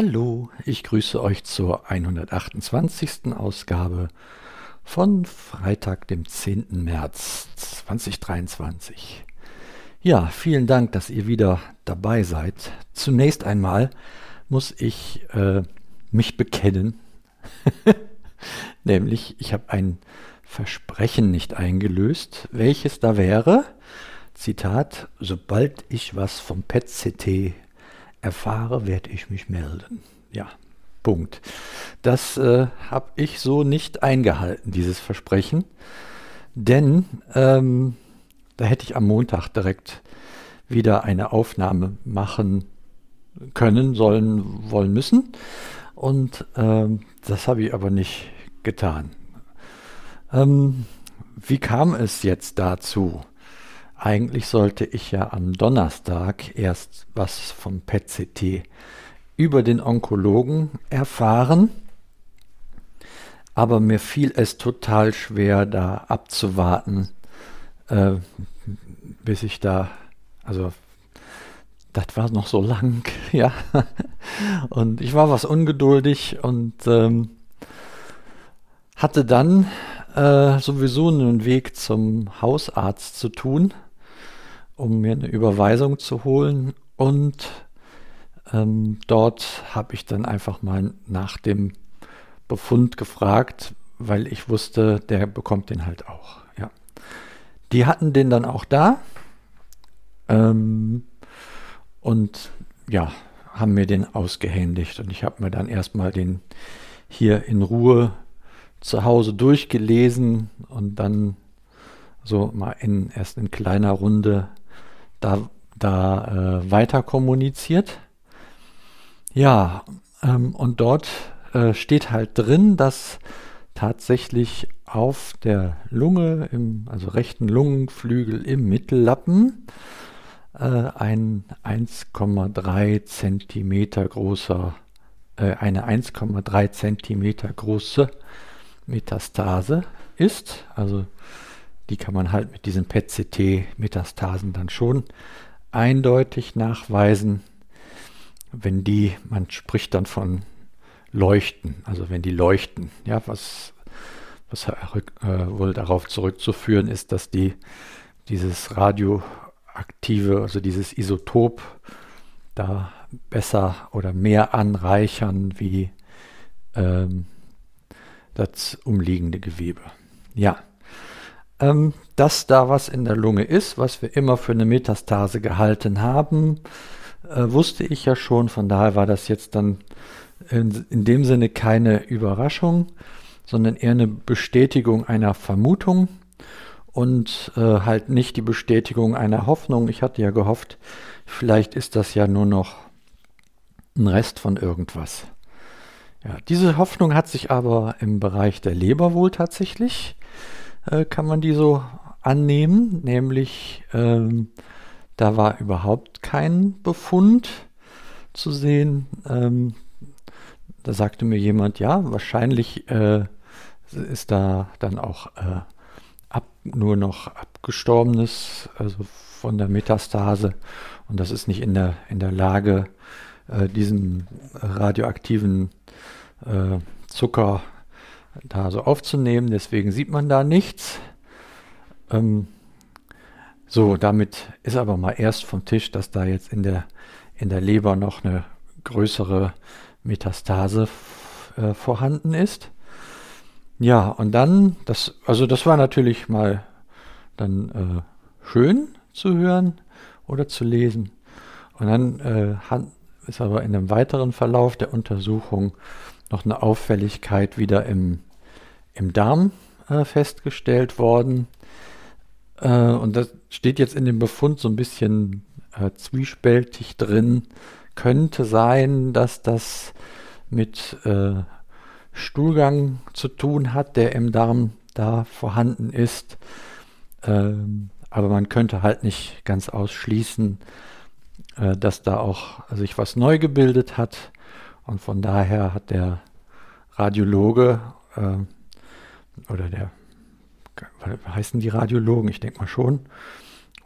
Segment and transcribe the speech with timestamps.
[0.00, 3.32] Hallo, ich grüße euch zur 128.
[3.36, 4.06] Ausgabe
[4.84, 6.66] von Freitag, dem 10.
[6.70, 9.24] März 2023.
[10.00, 12.70] Ja, vielen Dank, dass ihr wieder dabei seid.
[12.92, 13.90] Zunächst einmal
[14.48, 15.62] muss ich äh,
[16.12, 17.00] mich bekennen,
[18.84, 19.98] nämlich ich habe ein
[20.44, 22.48] Versprechen nicht eingelöst.
[22.52, 23.64] Welches da wäre?
[24.32, 27.54] Zitat, sobald ich was vom PET-CT
[28.20, 30.02] erfahre, werde ich mich melden.
[30.32, 30.48] Ja,
[31.02, 31.40] Punkt.
[32.02, 35.64] Das äh, habe ich so nicht eingehalten, dieses Versprechen.
[36.54, 37.04] Denn
[37.34, 37.96] ähm,
[38.56, 40.02] da hätte ich am Montag direkt
[40.68, 42.64] wieder eine Aufnahme machen
[43.54, 45.32] können, sollen, wollen müssen.
[45.94, 48.28] Und ähm, das habe ich aber nicht
[48.62, 49.10] getan.
[50.32, 50.86] Ähm,
[51.36, 53.22] wie kam es jetzt dazu?
[54.00, 58.62] Eigentlich sollte ich ja am Donnerstag erst was vom PET-CT
[59.36, 61.70] über den Onkologen erfahren,
[63.56, 67.08] aber mir fiel es total schwer, da abzuwarten,
[67.88, 68.12] äh,
[69.24, 69.90] bis ich da,
[70.44, 70.72] also
[71.92, 73.52] das war noch so lang, ja.
[74.68, 77.30] Und ich war was ungeduldig und ähm,
[78.94, 79.66] hatte dann
[80.14, 83.74] äh, sowieso einen Weg zum Hausarzt zu tun
[84.78, 86.74] um mir eine Überweisung zu holen.
[86.96, 87.48] Und
[88.52, 91.72] ähm, dort habe ich dann einfach mal nach dem
[92.46, 96.38] Befund gefragt, weil ich wusste, der bekommt den halt auch.
[96.56, 96.70] Ja.
[97.72, 99.00] Die hatten den dann auch da.
[100.28, 101.04] Ähm,
[102.00, 102.50] und
[102.88, 103.12] ja,
[103.52, 105.00] haben mir den ausgehändigt.
[105.00, 106.40] Und ich habe mir dann erstmal den
[107.08, 108.12] hier in Ruhe
[108.80, 111.36] zu Hause durchgelesen und dann
[112.22, 114.48] so mal in, erst in kleiner Runde
[115.20, 117.98] da, da äh, weiter kommuniziert.
[119.34, 119.84] Ja,
[120.22, 121.08] ähm, und dort
[121.52, 123.18] äh, steht halt drin, dass
[123.74, 129.66] tatsächlich auf der Lunge, im, also rechten Lungenflügel im Mittellappen,
[130.54, 134.74] äh, ein 1,3 Zentimeter großer,
[135.36, 138.10] äh, eine 1,3 Zentimeter große
[138.86, 139.82] Metastase
[140.16, 140.64] ist.
[140.74, 141.06] Also
[141.90, 145.04] die kann man halt mit diesen PET-CT-Metastasen dann schon
[145.70, 147.42] eindeutig nachweisen.
[148.52, 150.42] Wenn die, man spricht dann von
[151.12, 153.72] Leuchten, also wenn die leuchten, ja, was,
[154.50, 154.72] was äh,
[155.22, 157.54] wohl darauf zurückzuführen ist, dass die
[158.28, 161.62] dieses radioaktive, also dieses Isotop
[162.54, 162.92] da
[163.30, 165.90] besser oder mehr anreichern wie
[166.74, 167.26] ähm,
[168.34, 169.80] das umliegende Gewebe.
[170.34, 170.62] Ja,
[171.60, 176.00] ähm, dass da was in der Lunge ist, was wir immer für eine Metastase gehalten
[176.00, 176.60] haben,
[177.28, 178.48] äh, wusste ich ja schon.
[178.48, 179.78] Von daher war das jetzt dann
[180.50, 182.86] in, in dem Sinne keine Überraschung,
[183.44, 186.08] sondern eher eine Bestätigung einer Vermutung
[186.86, 189.88] und äh, halt nicht die Bestätigung einer Hoffnung.
[189.88, 190.78] Ich hatte ja gehofft,
[191.26, 192.76] vielleicht ist das ja nur noch
[193.96, 195.24] ein Rest von irgendwas.
[196.24, 200.16] Ja, diese Hoffnung hat sich aber im Bereich der Leber wohl tatsächlich
[200.86, 201.82] äh, kann man die so
[202.22, 204.48] annehmen, nämlich ähm,
[205.16, 207.48] da war überhaupt kein Befund
[208.32, 209.06] zu sehen.
[209.28, 209.74] Ähm,
[210.82, 213.24] da sagte mir jemand, ja, wahrscheinlich äh,
[213.92, 215.60] ist da dann auch äh,
[216.28, 220.54] ab, nur noch abgestorbenes, also von der Metastase.
[221.08, 222.86] Und das ist nicht in der, in der Lage,
[223.48, 225.70] äh, diesen radioaktiven
[226.46, 226.78] äh,
[227.08, 227.62] Zucker
[228.44, 229.50] da so aufzunehmen.
[229.50, 231.00] Deswegen sieht man da nichts.
[232.10, 232.48] Ähm,
[233.66, 236.84] so, damit ist aber mal erst vom Tisch, dass da jetzt in der,
[237.36, 238.44] in der Leber noch eine
[238.84, 239.52] größere
[240.02, 240.88] Metastase
[241.56, 242.70] äh, vorhanden ist.
[243.78, 246.64] Ja, und dann, das, also das war natürlich mal
[247.36, 249.80] dann äh, schön zu hören
[250.26, 251.10] oder zu lesen.
[251.74, 252.56] Und dann äh,
[253.28, 255.76] ist aber in einem weiteren Verlauf der Untersuchung
[256.30, 258.20] noch eine Auffälligkeit wieder im,
[258.98, 259.52] im Darm
[259.88, 261.46] äh, festgestellt worden.
[262.60, 267.44] Äh, und das steht jetzt in dem Befund so ein bisschen äh, zwiespältig drin.
[267.94, 269.92] Könnte sein, dass das
[270.50, 271.42] mit äh,
[272.12, 276.38] Stuhlgang zu tun hat, der im Darm da vorhanden ist.
[277.22, 280.58] Ähm, aber man könnte halt nicht ganz ausschließen,
[281.56, 284.32] äh, dass da auch sich was neu gebildet hat.
[284.84, 286.20] Und von daher hat der
[286.96, 287.80] Radiologe
[288.16, 288.38] äh,
[289.48, 289.90] oder der,
[291.34, 293.00] heißen die Radiologen, ich denke mal schon,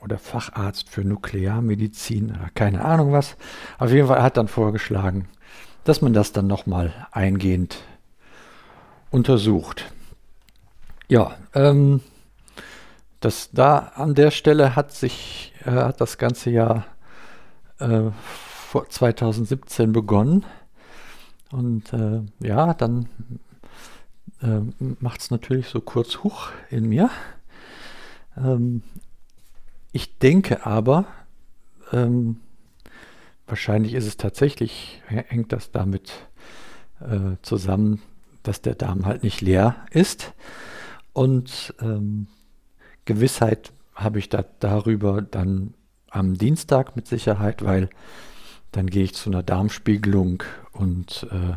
[0.01, 3.37] oder Facharzt für Nuklearmedizin oder keine Ahnung was.
[3.79, 5.29] Auf jeden Fall hat dann vorgeschlagen,
[5.85, 7.79] dass man das dann nochmal eingehend
[9.11, 9.93] untersucht.
[11.09, 12.01] Ja, ähm,
[13.21, 16.87] das da an der Stelle hat sich äh, hat das ganze Jahr
[17.79, 20.45] äh, vor 2017 begonnen
[21.53, 23.09] und äh, ja, dann
[24.43, 24.61] äh,
[25.01, 27.11] macht es natürlich so kurz hoch in mir.
[28.37, 28.83] Ähm,
[29.93, 31.07] ich denke aber,
[31.93, 32.41] ähm,
[33.47, 36.13] wahrscheinlich ist es tatsächlich, hängt das damit
[37.01, 38.01] äh, zusammen,
[38.43, 40.33] dass der Darm halt nicht leer ist.
[41.13, 42.27] Und ähm,
[43.05, 45.75] Gewissheit habe ich da darüber dann
[46.11, 47.91] am Dienstag mit Sicherheit, weil
[48.71, 50.43] dann gehe ich zu einer Darmspiegelung
[50.73, 51.57] und äh,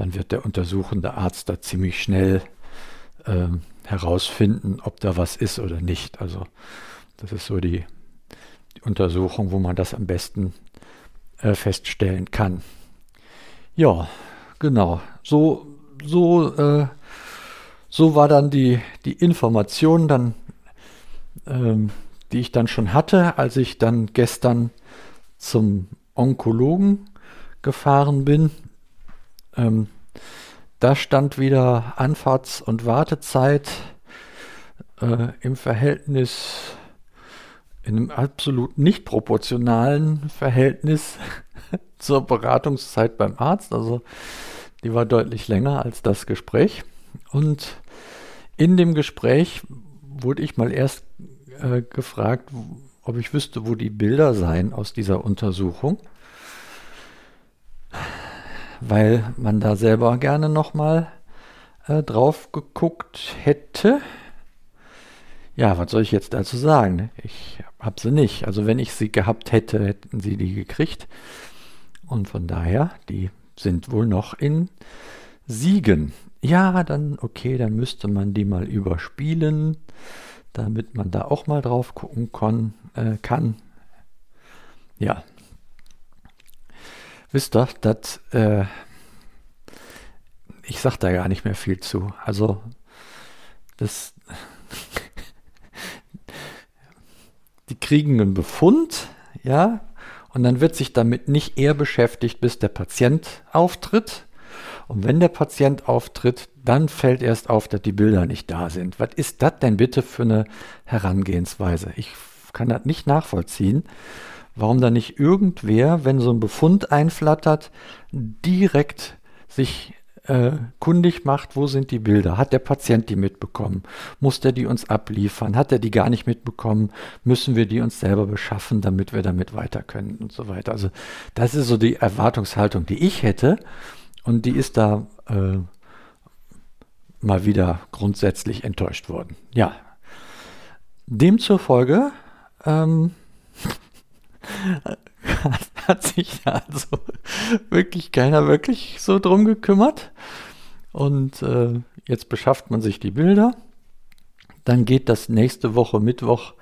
[0.00, 2.40] dann wird der untersuchende Arzt da ziemlich schnell
[3.26, 3.48] äh,
[3.84, 6.22] herausfinden, ob da was ist oder nicht.
[6.22, 6.46] Also
[7.18, 7.84] das ist so die,
[8.76, 10.54] die Untersuchung, wo man das am besten
[11.42, 12.62] äh, feststellen kann.
[13.76, 14.08] Ja,
[14.58, 15.02] genau.
[15.22, 15.66] So,
[16.02, 16.86] so, äh,
[17.90, 20.34] so war dann die, die Information dann,
[21.46, 21.90] ähm,
[22.32, 24.70] die ich dann schon hatte, als ich dann gestern
[25.36, 27.10] zum Onkologen
[27.60, 28.50] gefahren bin.
[29.56, 29.88] Ähm,
[30.78, 33.70] da stand wieder Anfahrts- und Wartezeit
[35.00, 36.74] äh, im Verhältnis
[37.82, 41.16] in einem absolut nicht proportionalen Verhältnis
[41.98, 43.72] zur Beratungszeit beim Arzt.
[43.72, 44.02] Also
[44.82, 46.82] die war deutlich länger als das Gespräch.
[47.30, 47.76] Und
[48.56, 49.62] in dem Gespräch
[50.02, 51.04] wurde ich mal erst
[51.60, 52.50] äh, gefragt,
[53.02, 55.98] ob ich wüsste, wo die Bilder seien aus dieser Untersuchung,
[58.80, 61.08] weil man da selber gerne nochmal
[61.86, 64.00] äh, drauf geguckt hätte.
[65.56, 67.10] Ja, was soll ich jetzt dazu sagen?
[67.22, 68.46] Ich habe sie nicht.
[68.46, 71.08] Also wenn ich sie gehabt hätte, hätten sie die gekriegt.
[72.06, 74.68] Und von daher, die sind wohl noch in
[75.46, 76.12] Siegen.
[76.42, 79.76] Ja, dann okay, dann müsste man die mal überspielen,
[80.52, 83.56] damit man da auch mal drauf gucken kon, äh, kann.
[84.98, 85.22] Ja.
[87.32, 88.64] Wisst ihr, dass äh,
[90.64, 92.12] ich sag da gar nicht mehr viel zu.
[92.24, 92.62] Also
[93.76, 94.14] das
[97.68, 99.08] die kriegen einen Befund,
[99.42, 99.80] ja,
[100.32, 104.26] und dann wird sich damit nicht eher beschäftigt, bis der Patient auftritt.
[104.86, 109.00] Und wenn der Patient auftritt, dann fällt erst auf, dass die Bilder nicht da sind.
[109.00, 110.44] Was ist das denn bitte für eine
[110.84, 111.92] Herangehensweise?
[111.96, 112.12] Ich
[112.52, 113.84] kann das nicht nachvollziehen,
[114.60, 117.70] warum da nicht irgendwer, wenn so ein Befund einflattert,
[118.12, 119.16] direkt
[119.48, 122.38] sich äh, kundig macht, wo sind die Bilder?
[122.38, 123.82] Hat der Patient die mitbekommen?
[124.20, 125.56] Muss der die uns abliefern?
[125.56, 126.92] Hat er die gar nicht mitbekommen?
[127.24, 130.72] Müssen wir die uns selber beschaffen, damit wir damit weiter können und so weiter?
[130.72, 130.90] Also
[131.34, 133.58] das ist so die Erwartungshaltung, die ich hätte
[134.22, 135.58] und die ist da äh,
[137.20, 139.36] mal wieder grundsätzlich enttäuscht worden.
[139.52, 139.74] Ja,
[141.06, 142.12] demzufolge
[142.64, 143.12] ähm,
[145.86, 146.98] hat, sich da also
[147.68, 150.12] wirklich keiner wirklich so drum gekümmert.
[150.92, 153.54] Und äh, jetzt beschafft man sich die Bilder.
[154.64, 156.54] Dann geht das nächste Woche Mittwoch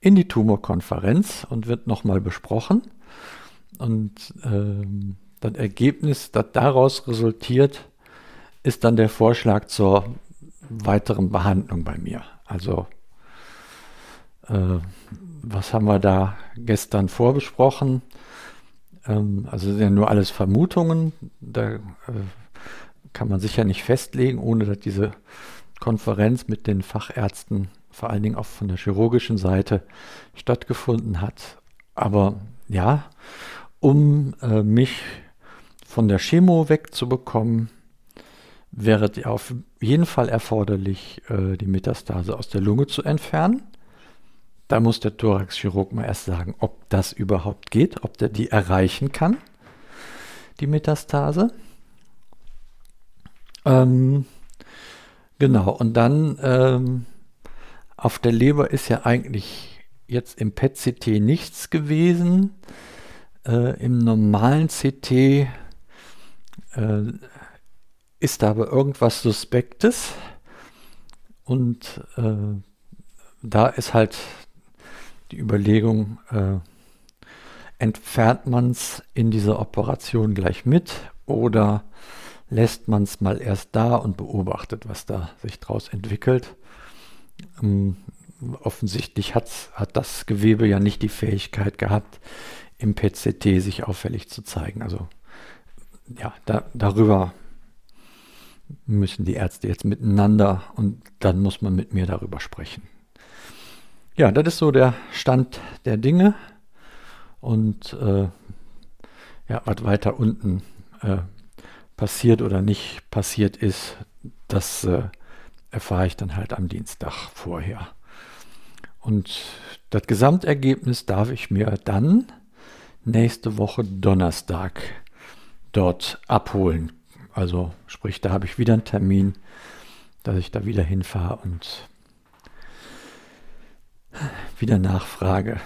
[0.00, 2.82] in die Tumorkonferenz und wird nochmal besprochen.
[3.78, 7.88] Und ähm, das Ergebnis, das daraus resultiert,
[8.62, 10.14] ist dann der Vorschlag zur
[10.68, 12.22] weiteren Behandlung bei mir.
[12.44, 12.86] Also
[14.48, 14.78] äh,
[15.48, 18.02] was haben wir da gestern vorbesprochen?
[19.06, 21.12] Ähm, also sind ja nur alles Vermutungen.
[21.40, 21.80] Da äh,
[23.12, 25.12] kann man sicher nicht festlegen, ohne dass diese
[25.78, 29.82] Konferenz mit den Fachärzten, vor allen Dingen auch von der chirurgischen Seite,
[30.34, 31.58] stattgefunden hat.
[31.94, 33.04] Aber ja,
[33.78, 35.00] um äh, mich
[35.86, 37.70] von der Chemo wegzubekommen,
[38.72, 43.62] wäre auf jeden Fall erforderlich, äh, die Metastase aus der Lunge zu entfernen.
[44.68, 49.12] Da muss der Thoraxchirurg mal erst sagen, ob das überhaupt geht, ob der die erreichen
[49.12, 49.36] kann,
[50.60, 51.52] die Metastase.
[53.64, 54.26] Ähm,
[55.38, 57.06] genau, und dann ähm,
[57.96, 62.54] auf der Leber ist ja eigentlich jetzt im PET-CT nichts gewesen.
[63.46, 65.48] Äh, Im normalen CT äh,
[68.20, 70.12] ist da aber irgendwas Suspektes.
[71.44, 72.60] Und äh,
[73.42, 74.16] da ist halt
[75.30, 76.58] die Überlegung, äh,
[77.78, 80.92] entfernt man es in dieser Operation gleich mit
[81.26, 81.84] oder
[82.48, 86.56] lässt man es mal erst da und beobachtet, was da sich daraus entwickelt.
[87.62, 87.96] Ähm,
[88.60, 92.20] offensichtlich hat das Gewebe ja nicht die Fähigkeit gehabt,
[92.78, 94.82] im PCT sich auffällig zu zeigen.
[94.82, 95.08] Also
[96.18, 97.32] ja, da, darüber
[98.86, 102.82] müssen die Ärzte jetzt miteinander und dann muss man mit mir darüber sprechen.
[104.16, 106.34] Ja, das ist so der Stand der Dinge.
[107.40, 108.28] Und äh,
[109.46, 110.62] ja, was weiter unten
[111.02, 111.18] äh,
[111.98, 113.98] passiert oder nicht passiert ist,
[114.48, 115.02] das äh,
[115.70, 117.88] erfahre ich dann halt am Dienstag vorher.
[119.00, 119.44] Und
[119.90, 122.32] das Gesamtergebnis darf ich mir dann
[123.04, 124.80] nächste Woche Donnerstag
[125.72, 126.92] dort abholen.
[127.34, 129.34] Also sprich, da habe ich wieder einen Termin,
[130.22, 131.86] dass ich da wieder hinfahre und
[134.58, 135.60] wieder nachfrage,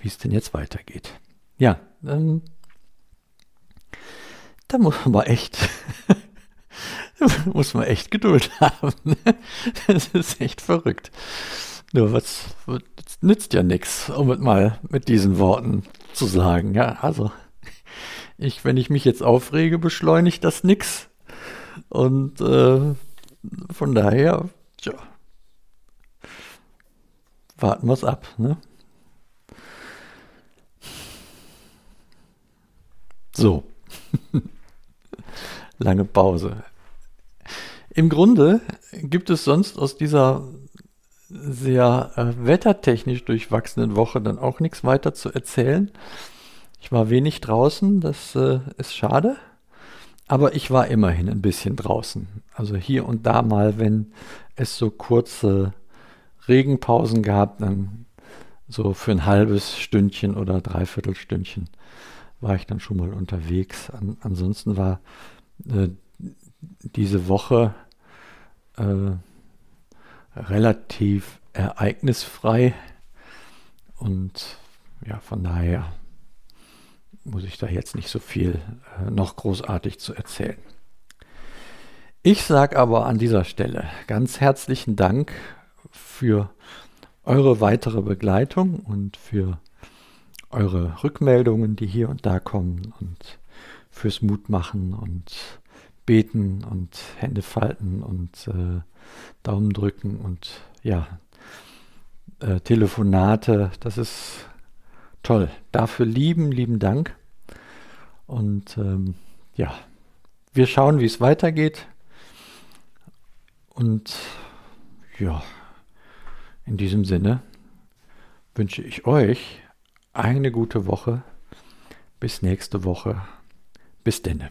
[0.00, 1.10] wie es denn jetzt weitergeht.
[1.58, 2.42] Ja, ähm,
[4.68, 5.58] da muss man echt,
[7.46, 9.16] muss man echt Geduld haben.
[9.86, 11.10] das ist echt verrückt.
[11.92, 12.82] Nur was, was
[13.20, 16.74] nützt ja nichts, um es mal mit diesen Worten zu sagen.
[16.74, 17.30] Ja, also
[18.36, 21.08] ich, wenn ich mich jetzt aufrege, beschleunigt das nix.
[21.88, 22.94] Und äh,
[23.72, 24.48] von daher,
[24.78, 24.94] tja,
[27.64, 28.26] warten wir es ab.
[28.36, 28.58] Ne?
[33.32, 33.64] So.
[35.78, 36.62] Lange Pause.
[37.88, 38.60] Im Grunde
[38.92, 40.46] gibt es sonst aus dieser
[41.30, 45.90] sehr äh, wettertechnisch durchwachsenen Woche dann auch nichts weiter zu erzählen.
[46.82, 49.36] Ich war wenig draußen, das äh, ist schade.
[50.28, 52.28] Aber ich war immerhin ein bisschen draußen.
[52.52, 54.12] Also hier und da mal, wenn
[54.54, 55.72] es so kurze
[56.48, 58.06] Regenpausen gab, dann
[58.68, 61.68] so für ein halbes Stündchen oder dreiviertel Stündchen
[62.40, 63.90] war ich dann schon mal unterwegs.
[63.90, 65.00] An, ansonsten war
[65.68, 65.88] äh,
[66.80, 67.74] diese Woche
[68.76, 69.12] äh,
[70.36, 72.74] relativ ereignisfrei
[73.96, 74.56] und
[75.06, 75.92] ja, von daher
[77.24, 78.60] muss ich da jetzt nicht so viel
[78.98, 80.58] äh, noch großartig zu erzählen.
[82.22, 85.32] Ich sage aber an dieser Stelle ganz herzlichen Dank
[85.90, 86.50] für
[87.24, 89.58] eure weitere Begleitung und für
[90.50, 93.38] eure Rückmeldungen, die hier und da kommen und
[93.90, 95.60] fürs Mutmachen und
[96.06, 98.80] beten und Hände falten und äh,
[99.42, 100.50] Daumen drücken und
[100.82, 101.06] ja,
[102.40, 104.46] äh, Telefonate, das ist
[105.22, 105.50] toll.
[105.72, 107.16] Dafür lieben, lieben Dank.
[108.26, 109.14] Und ähm,
[109.56, 109.74] ja,
[110.52, 111.86] wir schauen, wie es weitergeht.
[113.70, 114.14] Und
[115.18, 115.42] ja,
[116.66, 117.42] in diesem Sinne
[118.54, 119.60] wünsche ich euch
[120.12, 121.22] eine gute Woche.
[122.20, 123.20] Bis nächste Woche.
[124.04, 124.50] Bis denne.